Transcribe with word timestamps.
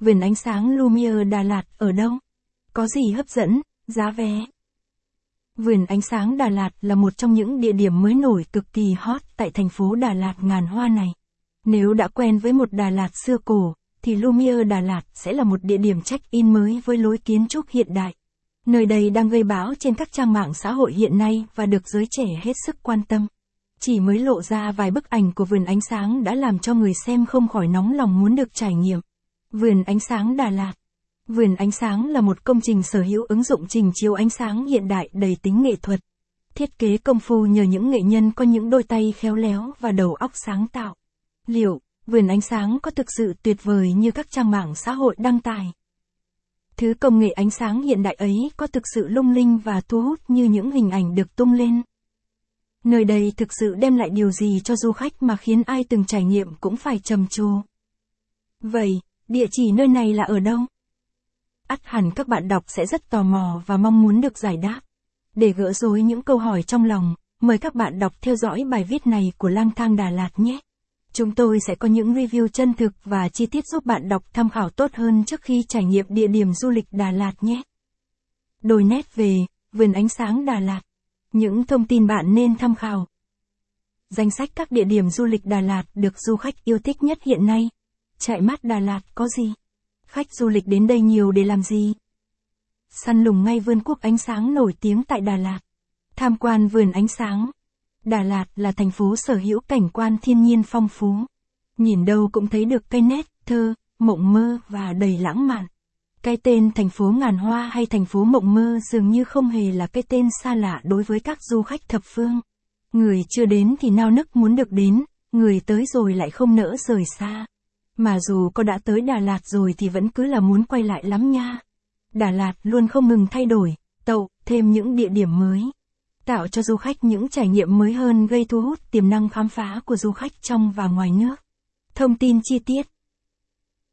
vườn 0.00 0.20
ánh 0.20 0.34
sáng 0.34 0.76
Lumiere 0.76 1.24
Đà 1.24 1.42
Lạt 1.42 1.62
ở 1.78 1.92
đâu? 1.92 2.10
Có 2.72 2.86
gì 2.86 3.12
hấp 3.12 3.28
dẫn, 3.28 3.60
giá 3.86 4.10
vé? 4.10 4.44
Vườn 5.56 5.86
ánh 5.86 6.00
sáng 6.00 6.36
Đà 6.36 6.48
Lạt 6.48 6.70
là 6.80 6.94
một 6.94 7.16
trong 7.16 7.34
những 7.34 7.60
địa 7.60 7.72
điểm 7.72 8.02
mới 8.02 8.14
nổi 8.14 8.44
cực 8.52 8.72
kỳ 8.72 8.94
hot 8.98 9.22
tại 9.36 9.50
thành 9.50 9.68
phố 9.68 9.94
Đà 9.94 10.14
Lạt 10.14 10.34
ngàn 10.40 10.66
hoa 10.66 10.88
này. 10.88 11.08
Nếu 11.64 11.94
đã 11.94 12.08
quen 12.08 12.38
với 12.38 12.52
một 12.52 12.72
Đà 12.72 12.90
Lạt 12.90 13.10
xưa 13.24 13.38
cổ, 13.44 13.74
thì 14.02 14.16
Lumiere 14.16 14.64
Đà 14.64 14.80
Lạt 14.80 15.02
sẽ 15.14 15.32
là 15.32 15.44
một 15.44 15.64
địa 15.64 15.78
điểm 15.78 16.02
check-in 16.02 16.52
mới 16.52 16.82
với 16.84 16.96
lối 16.96 17.18
kiến 17.18 17.46
trúc 17.48 17.68
hiện 17.68 17.94
đại. 17.94 18.14
Nơi 18.66 18.86
đây 18.86 19.10
đang 19.10 19.28
gây 19.28 19.42
báo 19.42 19.74
trên 19.78 19.94
các 19.94 20.12
trang 20.12 20.32
mạng 20.32 20.54
xã 20.54 20.72
hội 20.72 20.92
hiện 20.92 21.18
nay 21.18 21.44
và 21.54 21.66
được 21.66 21.88
giới 21.88 22.06
trẻ 22.10 22.26
hết 22.42 22.52
sức 22.66 22.76
quan 22.82 23.02
tâm. 23.08 23.26
Chỉ 23.80 24.00
mới 24.00 24.18
lộ 24.18 24.42
ra 24.42 24.72
vài 24.72 24.90
bức 24.90 25.10
ảnh 25.10 25.32
của 25.32 25.44
vườn 25.44 25.64
ánh 25.64 25.80
sáng 25.90 26.24
đã 26.24 26.34
làm 26.34 26.58
cho 26.58 26.74
người 26.74 26.92
xem 27.06 27.26
không 27.26 27.48
khỏi 27.48 27.68
nóng 27.68 27.92
lòng 27.92 28.20
muốn 28.20 28.36
được 28.36 28.54
trải 28.54 28.74
nghiệm. 28.74 29.00
Vườn 29.52 29.82
ánh 29.82 30.00
sáng 30.00 30.36
Đà 30.36 30.50
Lạt 30.50 30.72
Vườn 31.26 31.54
ánh 31.54 31.70
sáng 31.70 32.06
là 32.06 32.20
một 32.20 32.44
công 32.44 32.60
trình 32.60 32.82
sở 32.82 33.02
hữu 33.02 33.24
ứng 33.28 33.42
dụng 33.42 33.66
trình 33.68 33.92
chiếu 33.94 34.14
ánh 34.14 34.30
sáng 34.30 34.66
hiện 34.66 34.88
đại 34.88 35.08
đầy 35.12 35.36
tính 35.42 35.62
nghệ 35.62 35.76
thuật. 35.76 36.00
Thiết 36.54 36.78
kế 36.78 36.96
công 36.96 37.20
phu 37.20 37.46
nhờ 37.46 37.62
những 37.62 37.90
nghệ 37.90 38.00
nhân 38.00 38.32
có 38.32 38.44
những 38.44 38.70
đôi 38.70 38.82
tay 38.82 39.12
khéo 39.16 39.34
léo 39.34 39.72
và 39.80 39.92
đầu 39.92 40.14
óc 40.14 40.30
sáng 40.34 40.66
tạo. 40.72 40.94
Liệu, 41.46 41.80
vườn 42.06 42.28
ánh 42.28 42.40
sáng 42.40 42.78
có 42.82 42.90
thực 42.90 43.06
sự 43.16 43.34
tuyệt 43.42 43.64
vời 43.64 43.92
như 43.92 44.10
các 44.10 44.30
trang 44.30 44.50
mạng 44.50 44.74
xã 44.74 44.92
hội 44.92 45.14
đăng 45.18 45.40
tải? 45.40 45.72
Thứ 46.76 46.94
công 47.00 47.18
nghệ 47.18 47.30
ánh 47.30 47.50
sáng 47.50 47.82
hiện 47.82 48.02
đại 48.02 48.14
ấy 48.14 48.50
có 48.56 48.66
thực 48.66 48.82
sự 48.94 49.08
lung 49.08 49.30
linh 49.30 49.58
và 49.58 49.80
thu 49.80 50.02
hút 50.02 50.20
như 50.28 50.44
những 50.44 50.70
hình 50.70 50.90
ảnh 50.90 51.14
được 51.14 51.36
tung 51.36 51.52
lên. 51.52 51.82
Nơi 52.84 53.04
đây 53.04 53.32
thực 53.36 53.48
sự 53.60 53.74
đem 53.74 53.96
lại 53.96 54.10
điều 54.10 54.30
gì 54.30 54.60
cho 54.64 54.76
du 54.76 54.92
khách 54.92 55.22
mà 55.22 55.36
khiến 55.36 55.62
ai 55.66 55.84
từng 55.88 56.04
trải 56.04 56.24
nghiệm 56.24 56.54
cũng 56.60 56.76
phải 56.76 56.98
trầm 56.98 57.26
trồ. 57.26 57.48
Vậy, 58.60 59.00
địa 59.28 59.46
chỉ 59.50 59.72
nơi 59.72 59.88
này 59.88 60.12
là 60.14 60.24
ở 60.24 60.40
đâu? 60.40 60.58
ắt 61.68 61.80
hẳn 61.84 62.10
các 62.10 62.28
bạn 62.28 62.48
đọc 62.48 62.64
sẽ 62.66 62.86
rất 62.86 63.10
tò 63.10 63.22
mò 63.22 63.62
và 63.66 63.76
mong 63.76 64.02
muốn 64.02 64.20
được 64.20 64.38
giải 64.38 64.56
đáp. 64.56 64.80
Để 65.34 65.52
gỡ 65.52 65.72
rối 65.72 66.02
những 66.02 66.22
câu 66.22 66.38
hỏi 66.38 66.62
trong 66.62 66.84
lòng, 66.84 67.14
mời 67.40 67.58
các 67.58 67.74
bạn 67.74 67.98
đọc 67.98 68.12
theo 68.20 68.36
dõi 68.36 68.64
bài 68.70 68.84
viết 68.84 69.06
này 69.06 69.32
của 69.38 69.48
Lang 69.48 69.70
Thang 69.76 69.96
Đà 69.96 70.10
Lạt 70.10 70.30
nhé. 70.36 70.60
Chúng 71.12 71.34
tôi 71.34 71.58
sẽ 71.66 71.74
có 71.74 71.88
những 71.88 72.14
review 72.14 72.48
chân 72.48 72.74
thực 72.74 72.92
và 73.04 73.28
chi 73.28 73.46
tiết 73.46 73.66
giúp 73.66 73.86
bạn 73.86 74.08
đọc 74.08 74.24
tham 74.32 74.48
khảo 74.48 74.70
tốt 74.70 74.90
hơn 74.94 75.24
trước 75.24 75.42
khi 75.42 75.64
trải 75.68 75.84
nghiệm 75.84 76.06
địa 76.08 76.26
điểm 76.26 76.52
du 76.52 76.70
lịch 76.70 76.86
Đà 76.90 77.10
Lạt 77.10 77.32
nhé. 77.40 77.62
Đồi 78.62 78.84
nét 78.84 79.14
về, 79.14 79.36
vườn 79.72 79.92
ánh 79.92 80.08
sáng 80.08 80.44
Đà 80.44 80.60
Lạt. 80.60 80.80
Những 81.32 81.66
thông 81.66 81.86
tin 81.86 82.06
bạn 82.06 82.34
nên 82.34 82.56
tham 82.56 82.74
khảo. 82.74 83.06
Danh 84.10 84.30
sách 84.30 84.50
các 84.54 84.72
địa 84.72 84.84
điểm 84.84 85.10
du 85.10 85.24
lịch 85.24 85.44
Đà 85.44 85.60
Lạt 85.60 85.84
được 85.94 86.18
du 86.18 86.36
khách 86.36 86.64
yêu 86.64 86.78
thích 86.78 87.02
nhất 87.02 87.18
hiện 87.22 87.46
nay. 87.46 87.68
Chạy 88.18 88.40
mát 88.40 88.64
Đà 88.64 88.80
Lạt 88.80 89.00
có 89.14 89.28
gì? 89.28 89.52
Khách 90.06 90.32
du 90.32 90.48
lịch 90.48 90.66
đến 90.66 90.86
đây 90.86 91.00
nhiều 91.00 91.32
để 91.32 91.44
làm 91.44 91.62
gì? 91.62 91.94
Săn 92.90 93.24
lùng 93.24 93.44
ngay 93.44 93.60
vườn 93.60 93.80
quốc 93.80 94.00
ánh 94.00 94.18
sáng 94.18 94.54
nổi 94.54 94.74
tiếng 94.80 95.02
tại 95.02 95.20
Đà 95.20 95.36
Lạt. 95.36 95.58
Tham 96.16 96.36
quan 96.36 96.68
vườn 96.68 96.92
ánh 96.92 97.08
sáng. 97.08 97.50
Đà 98.04 98.22
Lạt 98.22 98.44
là 98.56 98.72
thành 98.72 98.90
phố 98.90 99.16
sở 99.16 99.34
hữu 99.34 99.60
cảnh 99.60 99.88
quan 99.88 100.16
thiên 100.22 100.42
nhiên 100.42 100.62
phong 100.62 100.88
phú. 100.88 101.14
Nhìn 101.76 102.04
đâu 102.04 102.28
cũng 102.32 102.48
thấy 102.48 102.64
được 102.64 102.90
cây 102.90 103.00
nét, 103.00 103.26
thơ, 103.46 103.74
mộng 103.98 104.32
mơ 104.32 104.58
và 104.68 104.92
đầy 104.92 105.18
lãng 105.18 105.46
mạn. 105.46 105.66
Cái 106.22 106.36
tên 106.36 106.70
thành 106.72 106.88
phố 106.88 107.10
ngàn 107.10 107.38
hoa 107.38 107.70
hay 107.72 107.86
thành 107.86 108.04
phố 108.04 108.24
mộng 108.24 108.54
mơ 108.54 108.78
dường 108.92 109.08
như 109.08 109.24
không 109.24 109.48
hề 109.48 109.72
là 109.72 109.86
cái 109.86 110.02
tên 110.08 110.28
xa 110.42 110.54
lạ 110.54 110.80
đối 110.84 111.02
với 111.02 111.20
các 111.20 111.38
du 111.42 111.62
khách 111.62 111.88
thập 111.88 112.02
phương. 112.04 112.40
Người 112.92 113.24
chưa 113.28 113.46
đến 113.46 113.74
thì 113.80 113.90
nao 113.90 114.10
nức 114.10 114.36
muốn 114.36 114.56
được 114.56 114.72
đến, 114.72 115.04
người 115.32 115.60
tới 115.66 115.84
rồi 115.86 116.14
lại 116.14 116.30
không 116.30 116.56
nỡ 116.56 116.76
rời 116.86 117.04
xa. 117.18 117.46
Mà 118.00 118.20
dù 118.20 118.50
có 118.54 118.62
đã 118.62 118.78
tới 118.84 119.00
Đà 119.00 119.18
Lạt 119.18 119.46
rồi 119.46 119.74
thì 119.78 119.88
vẫn 119.88 120.08
cứ 120.08 120.24
là 120.24 120.40
muốn 120.40 120.64
quay 120.64 120.82
lại 120.82 121.04
lắm 121.04 121.30
nha. 121.30 121.58
Đà 122.14 122.30
Lạt 122.30 122.52
luôn 122.62 122.88
không 122.88 123.08
ngừng 123.08 123.26
thay 123.30 123.46
đổi, 123.46 123.74
tậu, 124.04 124.28
thêm 124.44 124.70
những 124.70 124.96
địa 124.96 125.08
điểm 125.08 125.38
mới. 125.38 125.62
Tạo 126.24 126.48
cho 126.48 126.62
du 126.62 126.76
khách 126.76 127.04
những 127.04 127.28
trải 127.28 127.48
nghiệm 127.48 127.78
mới 127.78 127.92
hơn 127.92 128.26
gây 128.26 128.44
thu 128.44 128.60
hút 128.60 128.78
tiềm 128.90 129.10
năng 129.10 129.28
khám 129.28 129.48
phá 129.48 129.80
của 129.84 129.96
du 129.96 130.12
khách 130.12 130.32
trong 130.42 130.72
và 130.72 130.86
ngoài 130.86 131.10
nước. 131.10 131.34
Thông 131.94 132.18
tin 132.18 132.40
chi 132.44 132.58
tiết. 132.58 132.88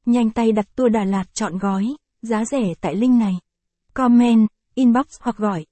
Nhanh 0.05 0.29
tay 0.29 0.51
đặt 0.51 0.75
tour 0.75 0.91
Đà 0.91 1.03
Lạt 1.03 1.33
chọn 1.33 1.57
gói, 1.57 1.95
giá 2.21 2.45
rẻ 2.45 2.73
tại 2.81 2.95
link 2.95 3.19
này. 3.19 3.33
Comment, 3.93 4.47
inbox 4.75 5.05
hoặc 5.19 5.37
gọi 5.37 5.65